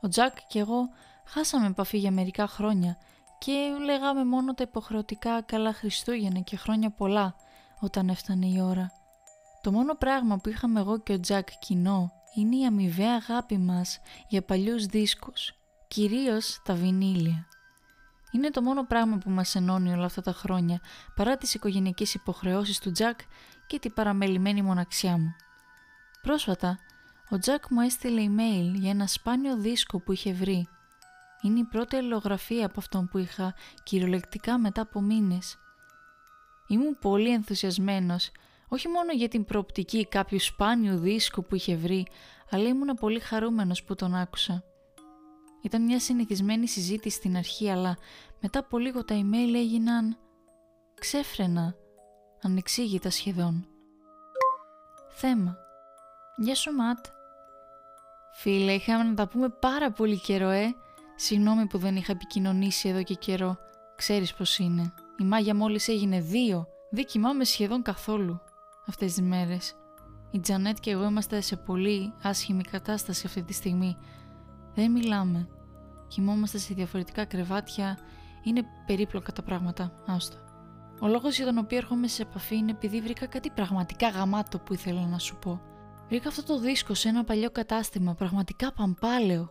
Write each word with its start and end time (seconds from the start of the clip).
Ο 0.00 0.08
Τζακ 0.08 0.36
και 0.48 0.58
εγώ 0.58 0.88
χάσαμε 1.24 1.66
επαφή 1.66 1.98
για 1.98 2.10
μερικά 2.10 2.46
χρόνια 2.46 2.98
και 3.38 3.76
λέγαμε 3.84 4.24
μόνο 4.24 4.54
τα 4.54 4.62
υποχρεωτικά 4.62 5.42
καλά 5.42 5.72
Χριστούγεννα 5.72 6.40
και 6.40 6.56
χρόνια 6.56 6.90
πολλά 6.90 7.34
όταν 7.80 8.08
έφτανε 8.08 8.46
η 8.46 8.60
ώρα. 8.60 8.92
Το 9.62 9.72
μόνο 9.72 9.94
πράγμα 9.94 10.36
που 10.36 10.48
είχαμε 10.48 10.80
εγώ 10.80 10.98
και 10.98 11.12
ο 11.12 11.20
Τζακ 11.20 11.48
κοινό 11.58 12.12
είναι 12.34 12.56
η 12.56 12.66
αμοιβαία 12.66 13.14
αγάπη 13.14 13.58
μας 13.58 14.00
για 14.28 14.42
παλιούς 14.42 14.86
δίσκους, 14.86 15.52
κυρίως 15.88 16.62
τα 16.64 16.74
βινίλια. 16.74 17.46
Είναι 18.32 18.50
το 18.50 18.62
μόνο 18.62 18.84
πράγμα 18.84 19.18
που 19.18 19.30
μας 19.30 19.54
ενώνει 19.54 19.92
όλα 19.92 20.04
αυτά 20.04 20.22
τα 20.22 20.32
χρόνια, 20.32 20.80
παρά 21.14 21.36
τις 21.36 21.54
οικογενειακές 21.54 22.14
υποχρεώσεις 22.14 22.78
του 22.78 22.90
Τζακ 22.90 23.20
και 23.66 23.78
την 23.78 23.92
παραμελημένη 23.92 24.62
μοναξιά 24.62 25.18
μου. 25.18 25.34
Πρόσφατα, 26.22 26.78
ο 27.30 27.38
Τζακ 27.38 27.64
μου 27.70 27.80
έστειλε 27.80 28.22
email 28.26 28.72
για 28.74 28.90
ένα 28.90 29.06
σπάνιο 29.06 29.56
δίσκο 29.56 30.00
που 30.00 30.12
είχε 30.12 30.32
βρει. 30.32 30.68
Είναι 31.42 31.58
η 31.58 31.64
πρώτη 31.64 31.96
αλληλογραφία 31.96 32.66
από 32.66 32.74
αυτόν 32.78 33.08
που 33.08 33.18
είχα 33.18 33.54
κυριολεκτικά 33.82 34.58
μετά 34.58 34.80
από 34.80 35.00
μήνες. 35.00 35.58
Ήμουν 36.66 36.98
πολύ 36.98 37.32
ενθουσιασμένος 37.32 38.30
Όχι 38.68 38.88
μόνο 38.88 39.12
για 39.12 39.28
την 39.28 39.44
προοπτική 39.44 40.06
κάποιου 40.06 40.40
σπάνιου 40.40 40.98
δίσκου 40.98 41.44
που 41.44 41.54
είχε 41.54 41.76
βρει, 41.76 42.06
αλλά 42.50 42.68
ήμουν 42.68 42.94
πολύ 42.94 43.20
χαρούμενος 43.20 43.84
που 43.84 43.94
τον 43.94 44.14
άκουσα. 44.14 44.64
Ήταν 45.66 45.82
μια 45.82 46.00
συνηθισμένη 46.00 46.68
συζήτηση 46.68 47.16
στην 47.16 47.36
αρχή, 47.36 47.70
αλλά 47.70 47.96
μετά 48.40 48.58
από 48.58 48.78
λίγο 48.78 49.04
τα 49.04 49.14
email 49.14 49.54
έγιναν 49.54 50.16
ξέφρενα, 50.94 51.74
ανεξήγητα 52.42 53.10
σχεδόν. 53.10 53.66
Θέμα. 55.08 55.56
Γεια 56.36 56.54
σου 56.54 56.72
Ματ. 56.72 57.06
Φίλε, 58.34 58.72
είχαμε 58.72 59.02
να 59.02 59.14
τα 59.14 59.28
πούμε 59.28 59.48
πάρα 59.48 59.92
πολύ 59.92 60.20
καιρό, 60.20 60.48
ε. 60.48 60.74
Συγγνώμη 61.16 61.66
που 61.66 61.78
δεν 61.78 61.96
είχα 61.96 62.12
επικοινωνήσει 62.12 62.88
εδώ 62.88 63.02
και 63.02 63.14
καιρό. 63.14 63.56
Ξέρεις 63.96 64.34
πως 64.34 64.58
είναι. 64.58 64.92
Η 65.18 65.24
Μάγια 65.24 65.54
μόλις 65.54 65.88
έγινε 65.88 66.20
δύο. 66.20 66.66
Δεν 66.90 67.04
κοιμάμαι 67.04 67.44
σχεδόν 67.44 67.82
καθόλου 67.82 68.40
αυτές 68.86 69.14
τις 69.14 69.22
μέρες. 69.22 69.74
Η 70.30 70.40
Τζανέτ 70.40 70.76
και 70.80 70.90
εγώ 70.90 71.04
είμαστε 71.04 71.40
σε 71.40 71.56
πολύ 71.56 72.12
άσχημη 72.22 72.62
κατάσταση 72.62 73.26
αυτή 73.26 73.42
τη 73.42 73.52
στιγμή. 73.52 73.96
Δεν 74.74 74.90
μιλάμε. 74.90 75.48
Κοιμόμαστε 76.08 76.58
σε 76.58 76.74
διαφορετικά 76.74 77.24
κρεβάτια. 77.24 77.98
Είναι 78.42 78.62
περίπλοκα 78.86 79.32
τα 79.32 79.42
πράγματα. 79.42 80.02
Άστο. 80.06 80.36
Ο 81.00 81.06
λόγος 81.06 81.36
για 81.36 81.44
τον 81.44 81.58
οποίο 81.58 81.76
έρχομαι 81.76 82.08
σε 82.08 82.22
επαφή 82.22 82.56
είναι 82.56 82.70
επειδή 82.70 83.00
βρήκα 83.00 83.26
κάτι 83.26 83.50
πραγματικά 83.50 84.08
γαμάτο 84.08 84.58
που 84.58 84.72
ήθελα 84.72 85.06
να 85.06 85.18
σου 85.18 85.36
πω. 85.38 85.60
Βρήκα 86.08 86.28
αυτό 86.28 86.42
το 86.42 86.58
δίσκο 86.58 86.94
σε 86.94 87.08
ένα 87.08 87.24
παλιό 87.24 87.50
κατάστημα, 87.50 88.14
πραγματικά 88.14 88.72
παμπάλαιο. 88.72 89.50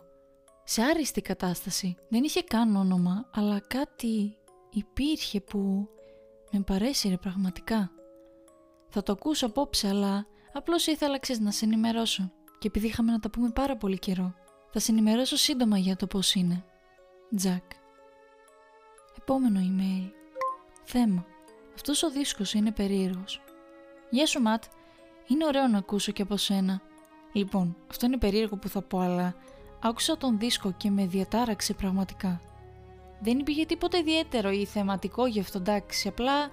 Σε 0.64 0.82
άριστη 0.82 1.20
κατάσταση. 1.20 1.96
Δεν 2.08 2.22
είχε 2.24 2.42
καν 2.42 2.76
όνομα, 2.76 3.30
αλλά 3.32 3.60
κάτι 3.60 4.36
υπήρχε 4.70 5.40
που 5.40 5.88
με 6.52 6.60
παρέσυρε 6.60 7.16
πραγματικά. 7.16 7.90
Θα 8.88 9.02
το 9.02 9.12
ακούσω 9.12 9.46
απόψε, 9.46 9.88
αλλά 9.88 10.26
απλώς 10.52 10.86
ήθελα 10.86 11.18
ξέρεις 11.18 11.42
να 11.42 11.50
σε 11.50 11.64
ενημερώσω. 11.64 12.32
Και 12.58 12.66
επειδή 12.66 12.86
είχαμε 12.86 13.12
να 13.12 13.18
τα 13.18 13.30
πούμε 13.30 13.50
πάρα 13.50 13.76
πολύ 13.76 13.98
καιρό, 13.98 14.34
θα 14.78 14.84
σε 14.84 14.92
ενημερώσω 14.92 15.36
σύντομα 15.36 15.78
για 15.78 15.96
το 15.96 16.06
πώς 16.06 16.34
είναι. 16.34 16.64
Τζακ. 17.36 17.62
Επόμενο 19.18 19.60
email. 19.60 20.10
Θέμα. 20.84 21.26
Αυτός 21.74 22.02
ο 22.02 22.10
δίσκος 22.10 22.54
είναι 22.54 22.72
περίεργος. 22.72 23.42
Γεια 24.10 24.26
σου 24.26 24.40
Ματ. 24.40 24.64
Είναι 25.26 25.44
ωραίο 25.46 25.66
να 25.66 25.78
ακούσω 25.78 26.12
και 26.12 26.22
από 26.22 26.36
σένα. 26.36 26.80
Λοιπόν, 27.32 27.76
αυτό 27.90 28.06
είναι 28.06 28.18
περίεργο 28.18 28.56
που 28.56 28.68
θα 28.68 28.82
πω, 28.82 28.98
αλλά 28.98 29.34
άκουσα 29.80 30.16
τον 30.16 30.38
δίσκο 30.38 30.72
και 30.76 30.90
με 30.90 31.06
διατάραξε 31.06 31.74
πραγματικά. 31.74 32.40
Δεν 33.20 33.38
υπήρχε 33.38 33.64
τίποτα 33.64 33.98
ιδιαίτερο 33.98 34.50
ή 34.50 34.64
θεματικό 34.64 35.26
γι' 35.26 35.40
αυτό, 35.40 35.58
εντάξει, 35.58 36.08
απλά 36.08 36.50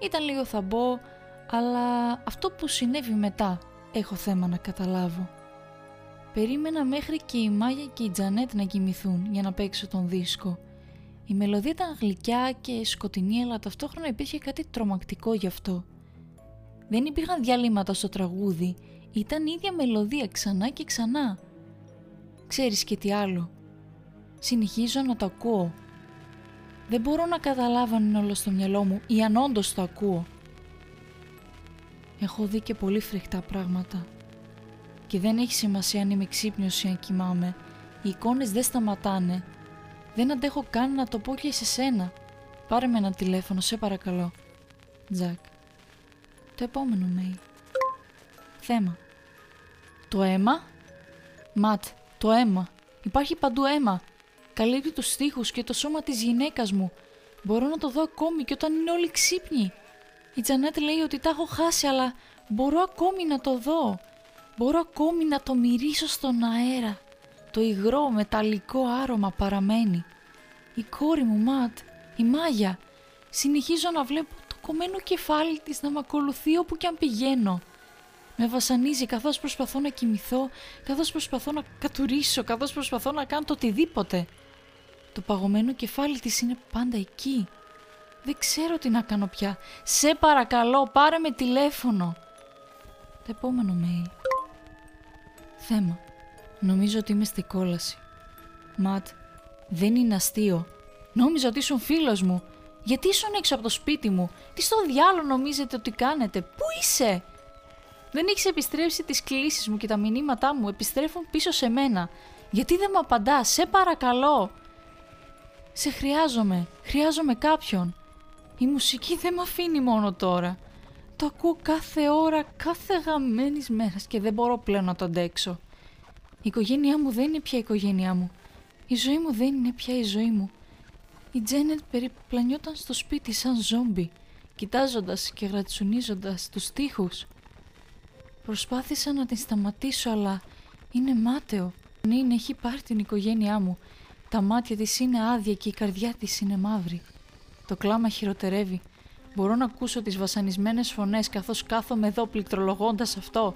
ήταν 0.00 0.24
λίγο 0.24 0.44
θαμπό, 0.44 0.98
αλλά 1.50 2.10
αυτό 2.26 2.50
που 2.50 2.66
συνέβη 2.68 3.12
μετά 3.12 3.58
έχω 3.92 4.14
θέμα 4.14 4.46
να 4.46 4.56
καταλάβω. 4.56 5.35
Περίμενα 6.36 6.84
μέχρι 6.84 7.16
και 7.26 7.38
η 7.38 7.50
Μάγια 7.50 7.86
και 7.92 8.02
η 8.02 8.10
Τζανέτ 8.10 8.54
να 8.54 8.64
κοιμηθούν 8.64 9.28
για 9.30 9.42
να 9.42 9.52
παίξω 9.52 9.88
τον 9.88 10.08
δίσκο. 10.08 10.58
Η 11.26 11.34
μελωδία 11.34 11.70
ήταν 11.70 11.96
γλυκιά 12.00 12.54
και 12.60 12.84
σκοτεινή 12.84 13.42
αλλά 13.42 13.58
ταυτόχρονα 13.58 14.08
υπήρχε 14.08 14.38
κάτι 14.38 14.66
τρομακτικό 14.70 15.34
γι' 15.34 15.46
αυτό. 15.46 15.84
Δεν 16.88 17.04
υπήρχαν 17.04 17.42
διαλύματα 17.42 17.94
στο 17.94 18.08
τραγούδι, 18.08 18.74
ήταν 19.12 19.46
η 19.46 19.52
ίδια 19.56 19.72
μελωδία 19.72 20.28
ξανά 20.32 20.68
και 20.68 20.84
ξανά. 20.84 21.38
Ξέρεις 22.46 22.84
και 22.84 22.96
τι 22.96 23.12
άλλο. 23.12 23.50
Συνεχίζω 24.38 25.02
να 25.02 25.16
το 25.16 25.26
ακούω. 25.26 25.72
Δεν 26.88 27.00
μπορώ 27.00 27.26
να 27.26 27.38
καταλάβω 27.38 27.96
αν 27.96 28.08
είναι 28.08 28.18
όλο 28.18 28.34
στο 28.34 28.50
μυαλό 28.50 28.84
μου 28.84 29.00
ή 29.06 29.22
αν 29.22 29.36
όντως 29.36 29.74
το 29.74 29.82
ακούω. 29.82 30.26
Έχω 32.20 32.44
δει 32.44 32.60
και 32.60 32.74
πολύ 32.74 33.00
φρικτά 33.00 33.40
πράγματα. 33.40 34.06
Και 35.06 35.18
δεν 35.18 35.38
έχει 35.38 35.52
σημασία 35.52 36.02
αν 36.02 36.10
είμαι 36.10 36.24
ξύπνιος 36.24 36.84
ή 36.84 36.88
αν 36.88 36.98
κοιμάμαι. 36.98 37.56
Οι 38.02 38.08
εικόνες 38.08 38.52
δεν 38.52 38.62
σταματάνε. 38.62 39.44
Δεν 40.14 40.32
αντέχω 40.32 40.64
καν 40.70 40.94
να 40.94 41.06
το 41.06 41.18
πω 41.18 41.34
και 41.34 41.52
σε 41.52 41.64
σένα. 41.64 42.12
Πάρε 42.68 42.86
με 42.86 42.98
ένα 42.98 43.12
τηλέφωνο, 43.12 43.60
σε 43.60 43.76
παρακαλώ. 43.76 44.32
Τζακ. 45.12 45.38
Το 46.54 46.64
επόμενο 46.64 47.06
mail. 47.18 47.38
Θέμα. 48.60 48.96
Το 50.08 50.22
αίμα; 50.22 50.62
Ματ, 51.54 51.84
το 52.18 52.30
αίμα. 52.30 52.68
Υπάρχει 53.02 53.36
παντού 53.36 53.64
αίμα. 53.64 54.00
Καλύπτει 54.52 54.92
τους 54.92 55.12
στίχους 55.12 55.50
και 55.50 55.64
το 55.64 55.72
σώμα 55.72 56.02
της 56.02 56.22
γυναίκας 56.22 56.72
μου. 56.72 56.92
Μπορώ 57.42 57.66
να 57.66 57.78
το 57.78 57.90
δω 57.90 58.02
ακόμη 58.02 58.44
και 58.44 58.52
όταν 58.52 58.74
είναι 58.74 58.90
όλοι 58.90 59.10
ξύπνοι. 59.10 59.72
Η 60.34 60.40
Τζανέτ 60.40 60.78
λέει 60.78 61.00
ότι 61.00 61.18
τα 61.18 61.30
έχω 61.30 61.44
χάσει, 61.44 61.86
αλλά 61.86 62.14
μπορώ 62.48 62.80
ακόμη 62.80 63.26
να 63.26 63.40
το 63.40 63.58
δω. 63.58 63.98
Μπορώ 64.56 64.78
ακόμη 64.78 65.24
να 65.24 65.40
το 65.40 65.54
μυρίσω 65.54 66.06
στον 66.06 66.42
αέρα. 66.42 66.98
Το 67.50 67.60
υγρό 67.60 68.10
μεταλλικό 68.10 68.86
άρωμα 69.02 69.30
παραμένει. 69.30 70.04
Η 70.74 70.82
κόρη 70.82 71.22
μου, 71.22 71.38
Ματ, 71.38 71.78
η 72.16 72.24
Μάγια, 72.24 72.78
συνεχίζω 73.30 73.90
να 73.92 74.04
βλέπω 74.04 74.34
το 74.46 74.56
κομμένο 74.60 74.98
κεφάλι 74.98 75.60
της 75.60 75.82
να 75.82 75.90
με 75.90 75.98
ακολουθεί 75.98 76.56
όπου 76.56 76.76
και 76.76 76.86
αν 76.86 76.96
πηγαίνω. 76.98 77.60
Με 78.36 78.46
βασανίζει 78.46 79.06
καθώς 79.06 79.38
προσπαθώ 79.38 79.80
να 79.80 79.88
κοιμηθώ, 79.88 80.50
καθώς 80.84 81.10
προσπαθώ 81.10 81.52
να 81.52 81.62
κατουρίσω, 81.78 82.44
καθώς 82.44 82.72
προσπαθώ 82.72 83.12
να 83.12 83.24
κάνω 83.24 83.44
το 83.44 83.52
οτιδήποτε. 83.52 84.26
Το 85.12 85.20
παγωμένο 85.20 85.72
κεφάλι 85.72 86.18
της 86.18 86.40
είναι 86.40 86.56
πάντα 86.72 86.96
εκεί. 86.96 87.46
Δεν 88.24 88.36
ξέρω 88.38 88.78
τι 88.78 88.88
να 88.88 89.02
κάνω 89.02 89.26
πια. 89.26 89.58
Σε 89.82 90.14
παρακαλώ, 90.14 90.88
πάρε 90.92 91.18
με 91.18 91.30
τηλέφωνο. 91.30 92.16
Το 93.24 93.30
επόμενο 93.36 93.76
mail. 93.82 94.15
Θέμα. 95.68 95.98
Νομίζω 96.60 96.98
ότι 96.98 97.12
είμαι 97.12 97.24
στη 97.24 97.42
κόλαση. 97.42 97.98
Ματ, 98.76 99.06
δεν 99.68 99.96
είναι 99.96 100.14
αστείο. 100.14 100.66
Νόμιζα 101.12 101.48
ότι 101.48 101.58
ήσουν 101.58 101.78
φίλος 101.78 102.22
μου. 102.22 102.42
Γιατί 102.82 103.08
ήσουν 103.08 103.30
έξω 103.36 103.54
από 103.54 103.62
το 103.62 103.68
σπίτι 103.68 104.10
μου; 104.10 104.30
Τι 104.54 104.62
στο 104.62 104.76
διάλογο 104.86 105.26
νομίζετε 105.26 105.76
ότι 105.76 105.90
κάνετε; 105.90 106.40
Πού 106.40 106.64
είσαι; 106.80 107.22
Δεν 108.12 108.26
έχεις 108.28 108.44
επιστρέψει 108.44 109.02
τις 109.02 109.22
κλήσεις 109.22 109.68
μου 109.68 109.76
και 109.76 109.86
τα 109.86 109.96
μηνύματά 109.96 110.54
μου 110.54 110.68
επιστρέφουν 110.68 111.22
πίσω 111.30 111.50
σε 111.50 111.68
μένα. 111.68 112.08
Γιατί 112.50 112.76
δεν 112.76 112.90
μου 112.92 112.98
απαντάς, 112.98 113.48
σε 113.48 113.66
παρακαλώ. 113.66 114.50
Σε 115.72 115.90
χρειάζομαι, 115.90 116.66
χρειάζομαι 116.82 117.34
κάποιον. 117.34 117.94
Η 118.58 118.66
μουσική 118.66 119.16
δεν 119.16 119.34
με 119.34 119.42
αφήνει 119.42 119.80
μόνο 119.80 120.12
τώρα. 120.12 120.58
Το 121.16 121.26
ακούω 121.26 121.56
κάθε 121.62 122.10
ώρα, 122.10 122.42
κάθε 122.42 122.94
γαμμένης 123.06 123.68
μέρας 123.68 124.06
και 124.06 124.20
δεν 124.20 124.32
μπορώ 124.32 124.58
πλέον 124.58 124.84
να 124.84 124.94
το 124.94 125.04
αντέξω. 125.04 125.58
Η 126.36 126.48
οικογένειά 126.48 126.98
μου 126.98 127.10
δεν 127.10 127.24
είναι 127.24 127.40
πια 127.40 127.58
η 127.58 127.60
οικογένειά 127.60 128.14
μου. 128.14 128.30
Η 128.86 128.94
ζωή 128.94 129.18
μου 129.18 129.32
δεν 129.32 129.54
είναι 129.54 129.72
πια 129.72 129.98
η 129.98 130.02
ζωή 130.02 130.30
μου. 130.30 130.50
Η 131.32 131.40
Τζένετ 131.40 131.78
περιπλανιόταν 131.90 132.74
στο 132.74 132.92
σπίτι 132.92 133.32
σαν 133.32 133.60
ζόμπι, 133.62 134.10
κοιτάζοντας 134.54 135.30
και 135.30 135.46
γρατσουνίζοντας 135.46 136.48
τους 136.48 136.70
τοίχους. 136.72 137.26
Προσπάθησα 138.44 139.12
να 139.12 139.26
την 139.26 139.36
σταματήσω, 139.36 140.10
αλλά 140.10 140.42
είναι 140.92 141.14
μάταιο. 141.14 141.72
Ναι, 142.08 142.34
έχει 142.34 142.54
πάρει 142.54 142.82
την 142.82 142.98
οικογένειά 142.98 143.60
μου. 143.60 143.78
Τα 144.28 144.40
μάτια 144.40 144.76
της 144.76 144.98
είναι 144.98 145.30
άδεια 145.30 145.54
και 145.54 145.68
η 145.68 145.72
καρδιά 145.72 146.14
της 146.18 146.40
είναι 146.40 146.56
μαύρη. 146.56 147.02
Το 147.66 147.76
κλάμα 147.76 148.08
χειροτερεύει. 148.08 148.80
Μπορώ 149.36 149.54
να 149.54 149.64
ακούσω 149.64 150.02
τις 150.02 150.16
βασανισμένες 150.16 150.92
φωνές 150.92 151.28
καθώς 151.28 151.62
κάθομαι 151.62 152.06
εδώ 152.06 152.26
πληκτρολογώντας 152.26 153.16
αυτό. 153.16 153.54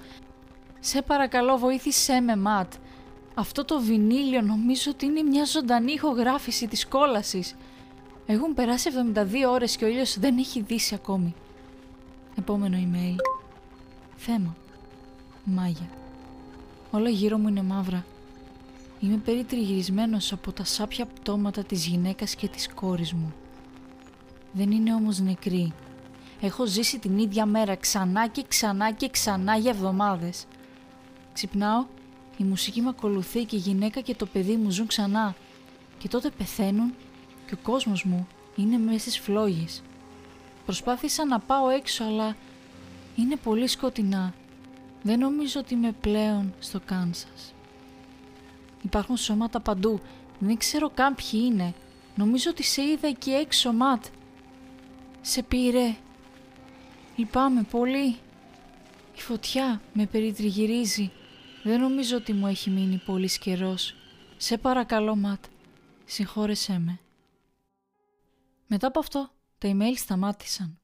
Σε 0.81 1.03
παρακαλώ 1.03 1.57
βοήθησέ 1.57 2.21
με 2.21 2.37
Ματ. 2.37 2.73
Αυτό 3.35 3.65
το 3.65 3.81
βινίλιο 3.81 4.41
νομίζω 4.41 4.91
ότι 4.91 5.07
είναι 5.07 5.23
μια 5.23 5.45
ζωντανή 5.45 5.93
ηχογράφηση 5.93 6.67
της 6.67 6.87
κόλασης. 6.87 7.57
Έχουν 8.27 8.55
περάσει 8.55 8.91
72 9.15 9.51
ώρες 9.51 9.77
και 9.77 9.85
ο 9.85 9.89
ήλιος 9.89 10.19
δεν 10.19 10.39
έχει 10.39 10.61
δύσει 10.61 10.95
ακόμη. 10.95 11.35
Επόμενο 12.39 12.77
email. 12.77 13.17
Θέμα. 14.17 14.57
Μάγια. 15.45 15.89
Όλα 16.91 17.09
γύρω 17.09 17.39
μου 17.39 17.49
είναι 17.49 17.63
μαύρα. 17.63 18.05
Είμαι 19.01 19.17
περιτριγυρισμένος 19.17 20.33
από 20.33 20.53
τα 20.53 20.65
σάπια 20.65 21.07
πτώματα 21.07 21.65
της 21.65 21.87
γυναίκας 21.87 22.35
και 22.35 22.49
της 22.49 22.69
κόρης 22.75 23.13
μου. 23.13 23.35
Δεν 24.53 24.71
είναι 24.71 24.95
όμως 24.95 25.19
νεκρή. 25.19 25.73
Έχω 26.41 26.67
ζήσει 26.67 26.99
την 26.99 27.19
ίδια 27.19 27.47
μέρα 27.47 27.75
ξανά 27.75 28.29
και 28.29 28.45
ξανά 28.49 28.93
και 28.93 29.09
ξανά 29.09 29.57
για 29.57 29.71
εβδομάδες. 29.71 30.47
Ξυπνάω, 31.33 31.87
η 32.37 32.45
μουσική 32.45 32.81
με 32.81 32.89
ακολουθεί 32.89 33.45
και 33.45 33.57
η 33.57 33.59
γυναίκα 33.59 34.01
και 34.01 34.15
το 34.15 34.27
παιδί 34.27 34.57
μου 34.57 34.71
ζουν 34.71 34.87
ξανά. 34.87 35.35
Και 35.99 36.09
τότε 36.09 36.31
πεθαίνουν 36.31 36.95
και 37.47 37.55
ο 37.55 37.59
κόσμος 37.63 38.05
μου 38.05 38.27
είναι 38.57 38.79
μέσα 38.79 38.99
στις 38.99 39.19
φλόγες. 39.19 39.83
Προσπάθησα 40.65 41.25
να 41.25 41.39
πάω 41.39 41.69
έξω 41.69 42.05
αλλά 42.05 42.37
είναι 43.17 43.37
πολύ 43.37 43.67
σκοτεινά. 43.67 44.35
Δεν 45.03 45.19
νομίζω 45.19 45.61
ότι 45.61 45.75
είμαι 45.75 45.93
πλέον 46.01 46.55
στο 46.59 46.81
Κάνσας. 46.85 47.55
Υπάρχουν 48.83 49.17
σώματα 49.17 49.61
παντού. 49.61 50.01
Δεν 50.39 50.57
ξέρω 50.57 50.91
καν 50.95 51.15
ποιοι 51.15 51.41
είναι. 51.45 51.75
Νομίζω 52.15 52.51
ότι 52.51 52.63
σε 52.63 52.83
είδα 52.83 53.09
εκεί 53.09 53.31
έξω, 53.31 53.73
Ματ. 53.73 54.05
Σε 55.21 55.43
πήρε. 55.43 55.97
Λυπάμαι 57.17 57.63
πολύ. 57.63 58.17
Η 59.17 59.21
φωτιά 59.21 59.81
με 59.93 60.07
περιτριγυρίζει. 60.07 61.13
Δεν 61.63 61.81
νομίζω 61.81 62.17
ότι 62.17 62.33
μου 62.33 62.47
έχει 62.47 62.71
μείνει 62.71 63.03
πολύ 63.07 63.31
καιρός. 63.41 63.95
Σε 64.37 64.59
παρακαλώ, 64.59 65.17
Ματ. 65.17 65.45
Συγχώρεσέ 66.05 66.79
με. 66.79 66.99
Μετά 68.67 68.87
από 68.87 68.99
αυτό, 68.99 69.31
τα 69.59 69.71
email 69.73 69.97
σταμάτησαν. 69.97 70.79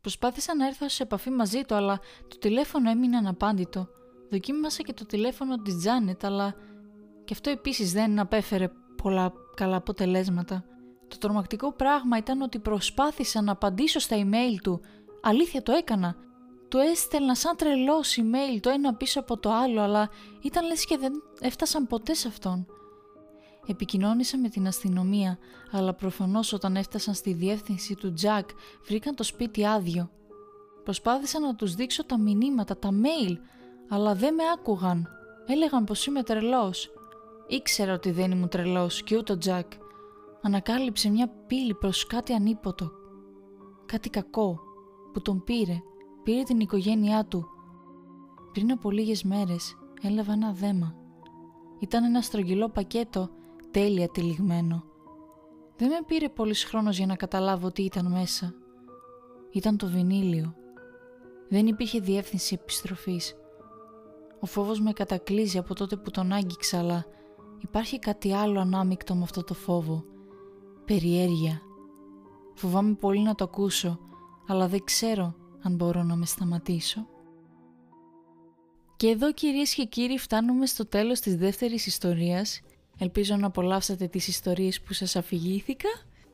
Προσπάθησα 0.00 0.54
να 0.56 0.66
έρθω 0.66 0.88
σε 0.88 1.02
επαφή 1.02 1.30
μαζί 1.30 1.62
του, 1.62 1.74
αλλά 1.74 2.00
το 2.28 2.38
τηλέφωνο 2.38 2.90
έμεινε 2.90 3.16
αναπάντητο. 3.16 3.88
Δοκίμασα 4.30 4.82
και 4.82 4.92
το 4.92 5.06
τηλέφωνο 5.06 5.56
της 5.62 5.76
Τζάνετ, 5.76 6.24
αλλά 6.24 6.54
και 7.24 7.32
αυτό 7.32 7.50
επίσης 7.50 7.92
δεν 7.92 8.18
απέφερε 8.18 8.68
πολλά 9.02 9.32
καλά 9.54 9.76
αποτελέσματα. 9.76 10.64
Το 11.08 11.18
τρομακτικό 11.18 11.72
πράγμα 11.72 12.16
ήταν 12.16 12.40
ότι 12.40 12.58
προσπάθησα 12.58 13.42
να 13.42 13.52
απαντήσω 13.52 13.98
στα 13.98 14.16
email 14.16 14.56
του. 14.62 14.80
Αλήθεια 15.22 15.62
το 15.62 15.72
έκανα. 15.72 16.16
Του 16.68 16.78
έστελνα 16.78 17.34
σαν 17.34 17.56
τρελός 17.56 18.18
email 18.20 18.60
το 18.60 18.70
ένα 18.70 18.94
πίσω 18.94 19.20
από 19.20 19.38
το 19.38 19.52
άλλο, 19.52 19.80
αλλά 19.80 20.10
ήταν 20.42 20.66
λες 20.66 20.84
και 20.84 20.96
δεν 20.96 21.12
έφτασαν 21.40 21.86
ποτέ 21.86 22.14
σε 22.14 22.28
αυτόν. 22.28 22.66
Επικοινώνησα 23.66 24.38
με 24.38 24.48
την 24.48 24.66
αστυνομία, 24.66 25.38
αλλά 25.72 25.94
προφανώς 25.94 26.52
όταν 26.52 26.76
έφτασαν 26.76 27.14
στη 27.14 27.32
διεύθυνση 27.32 27.94
του 27.94 28.12
Τζακ 28.12 28.48
βρήκαν 28.86 29.14
το 29.14 29.22
σπίτι 29.22 29.66
άδειο. 29.66 30.10
Προσπάθησα 30.84 31.40
να 31.40 31.54
τους 31.54 31.74
δείξω 31.74 32.04
τα 32.04 32.18
μηνύματα, 32.18 32.76
τα 32.78 32.90
mail, 32.90 33.36
αλλά 33.88 34.14
δεν 34.14 34.34
με 34.34 34.42
άκουγαν. 34.54 35.08
Έλεγαν 35.46 35.84
πως 35.84 36.06
είμαι 36.06 36.22
τρελός. 36.22 36.90
Ήξερα 37.46 37.92
ότι 37.92 38.10
δεν 38.10 38.30
ήμουν 38.30 38.48
τρελός 38.48 39.02
και 39.02 39.16
ούτε 39.16 39.32
ο 39.32 39.38
Τζακ. 39.38 39.72
Ανακάλυψε 40.46 41.10
μια 41.10 41.28
πύλη 41.46 41.74
προς 41.74 42.06
κάτι 42.06 42.32
ανίποτο. 42.32 42.90
Κάτι 43.86 44.10
κακό 44.10 44.60
που 45.12 45.22
τον 45.22 45.44
πήρε. 45.44 45.78
Πήρε 46.22 46.42
την 46.42 46.60
οικογένειά 46.60 47.24
του. 47.24 47.46
Πριν 48.52 48.70
από 48.70 48.90
λίγες 48.90 49.22
μέρες 49.22 49.76
έλαβα 50.02 50.32
ένα 50.32 50.52
δέμα. 50.52 50.94
Ήταν 51.78 52.04
ένα 52.04 52.20
στρογγυλό 52.20 52.68
πακέτο 52.68 53.28
τέλεια 53.70 54.08
τυλιγμένο. 54.08 54.84
Δεν 55.76 55.88
με 55.88 55.98
πήρε 56.06 56.28
πολύς 56.28 56.64
χρόνος 56.64 56.96
για 56.96 57.06
να 57.06 57.16
καταλάβω 57.16 57.70
τι 57.70 57.82
ήταν 57.82 58.10
μέσα. 58.10 58.54
Ήταν 59.50 59.76
το 59.76 59.86
βινίλιο. 59.86 60.54
Δεν 61.48 61.66
υπήρχε 61.66 62.00
διεύθυνση 62.00 62.58
επιστροφής. 62.60 63.34
Ο 64.40 64.46
φόβος 64.46 64.80
με 64.80 64.92
κατακλείζει 64.92 65.58
από 65.58 65.74
τότε 65.74 65.96
που 65.96 66.10
τον 66.10 66.32
άγγιξα, 66.32 66.78
αλλά 66.78 67.04
υπάρχει 67.58 67.98
κάτι 67.98 68.32
άλλο 68.32 68.60
ανάμεικτο 68.60 69.14
με 69.14 69.22
αυτό 69.22 69.44
το 69.44 69.54
φόβο. 69.54 70.04
Περιέργεια. 70.86 71.60
Φοβάμαι 72.54 72.94
πολύ 72.94 73.20
να 73.20 73.34
το 73.34 73.44
ακούσω, 73.44 73.98
αλλά 74.46 74.68
δεν 74.68 74.84
ξέρω 74.84 75.34
αν 75.62 75.74
μπορώ 75.74 76.02
να 76.02 76.16
με 76.16 76.26
σταματήσω. 76.26 77.06
Και 78.96 79.08
εδώ 79.08 79.32
κυρίες 79.32 79.74
και 79.74 79.84
κύριοι 79.84 80.18
φτάνουμε 80.18 80.66
στο 80.66 80.86
τέλος 80.86 81.20
της 81.20 81.36
δεύτερης 81.36 81.86
ιστορίας 81.86 82.60
Ελπίζω 82.98 83.36
να 83.36 83.46
απολαύσατε 83.46 84.06
τις 84.06 84.28
ιστορίες 84.28 84.80
που 84.80 84.92
σας 84.92 85.16
αφηγήθηκα. 85.16 85.88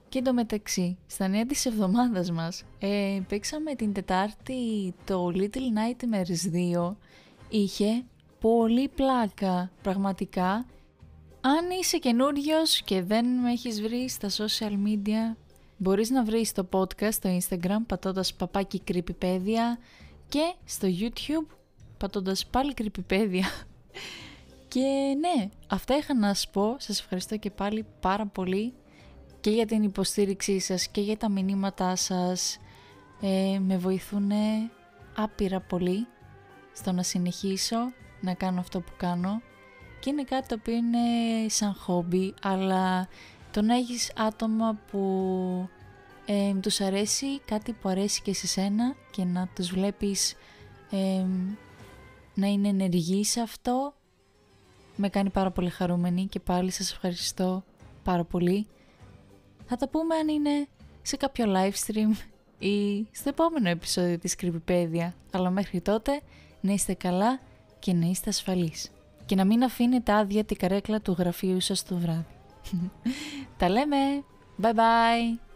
Και 0.08 0.18
εντωμεταξύ, 0.18 0.98
στα 1.06 1.28
νέα 1.28 1.46
της 1.46 1.66
εβδομάδας 1.66 2.30
μας, 2.30 2.64
ε, 2.78 3.20
παίξαμε 3.28 3.74
την 3.74 3.92
Τετάρτη 3.92 4.94
το 5.04 5.32
Little 5.34 5.56
Nightmares 5.56 6.50
2. 6.50 6.96
Είχε 7.48 8.04
πολύ 8.40 8.88
πλάκα, 8.88 9.70
πραγματικά. 9.82 10.66
Αν 11.44 11.70
είσαι 11.80 11.98
καινούριος 11.98 12.82
και 12.82 13.02
δεν 13.02 13.26
με 13.26 13.50
έχεις 13.50 13.82
βρει 13.82 14.08
στα 14.08 14.28
social 14.28 14.72
media, 14.72 15.36
μπορείς 15.76 16.10
να 16.10 16.24
βρεις 16.24 16.52
το 16.52 16.68
podcast 16.72 17.12
στο 17.12 17.38
Instagram 17.38 17.82
πατώντας 17.86 18.34
παπάκι 18.34 18.82
creepypedia 18.88 19.78
και 20.28 20.54
στο 20.64 20.88
YouTube 21.00 21.56
πατώντας 21.98 22.46
πάλι 22.46 22.74
creepypedia. 22.76 23.66
Και 24.68 25.16
ναι, 25.18 25.48
αυτά 25.66 25.96
είχα 25.96 26.14
να 26.14 26.26
σας 26.34 26.48
πω. 26.50 26.76
Σας 26.78 27.00
ευχαριστώ 27.00 27.36
και 27.36 27.50
πάλι 27.50 27.86
πάρα 28.00 28.26
πολύ 28.26 28.72
και 29.40 29.50
για 29.50 29.66
την 29.66 29.82
υποστήριξή 29.82 30.58
σας 30.58 30.88
και 30.88 31.00
για 31.00 31.16
τα 31.16 31.28
μηνύματά 31.28 31.96
σας. 31.96 32.58
Ε, 33.20 33.58
με 33.58 33.76
βοηθούν 33.78 34.30
άπειρα 35.16 35.60
πολύ 35.60 36.06
στο 36.72 36.92
να 36.92 37.02
συνεχίσω 37.02 37.76
να 38.20 38.34
κάνω 38.34 38.60
αυτό 38.60 38.80
που 38.80 38.92
κάνω 38.96 39.42
και 40.02 40.10
είναι 40.10 40.24
κάτι 40.24 40.48
το 40.48 40.56
οποίο 40.58 40.74
είναι 40.74 40.98
σαν 41.48 41.74
χόμπι 41.74 42.34
αλλά 42.42 43.08
το 43.50 43.62
να 43.62 43.74
έχεις 43.74 44.12
άτομα 44.16 44.78
που 44.90 45.68
ε, 46.26 46.54
τους 46.54 46.80
αρέσει 46.80 47.40
κάτι 47.40 47.72
που 47.72 47.88
αρέσει 47.88 48.22
και 48.22 48.34
σε 48.34 48.46
σένα 48.46 48.94
και 49.10 49.24
να 49.24 49.48
τους 49.54 49.70
βλέπεις 49.70 50.34
ε, 50.90 51.24
να 52.34 52.46
είναι 52.46 52.68
ενεργοί 52.68 53.24
σε 53.24 53.40
αυτό 53.40 53.94
με 54.96 55.08
κάνει 55.08 55.30
πάρα 55.30 55.50
πολύ 55.50 55.70
χαρούμενη 55.70 56.26
και 56.26 56.40
πάλι 56.40 56.70
σας 56.70 56.92
ευχαριστώ 56.92 57.64
πάρα 58.02 58.24
πολύ. 58.24 58.66
Θα 59.66 59.76
τα 59.76 59.88
πούμε 59.88 60.14
αν 60.14 60.28
είναι 60.28 60.66
σε 61.02 61.16
κάποιο 61.16 61.44
live 61.48 61.72
stream 61.86 62.16
ή 62.58 63.06
στο 63.12 63.28
επόμενο 63.28 63.68
επεισόδιο 63.68 64.18
της 64.18 64.34
Creepypedia. 64.40 65.08
Αλλά 65.32 65.50
μέχρι 65.50 65.80
τότε 65.80 66.20
να 66.60 66.72
είστε 66.72 66.94
καλά 66.94 67.40
και 67.78 67.92
να 67.92 68.06
είστε 68.06 68.30
ασφαλείς. 68.30 68.90
Και 69.32 69.38
να 69.38 69.44
μην 69.44 69.64
αφήνετε 69.64 70.12
άδεια 70.12 70.44
την 70.44 70.56
καρέκλα 70.56 71.00
του 71.00 71.16
γραφείου 71.18 71.60
σας 71.60 71.84
το 71.84 71.96
βράδυ. 71.96 72.24
τα 73.58 73.68
λέμε! 73.68 73.96
Bye 74.62 74.74
bye! 74.74 75.51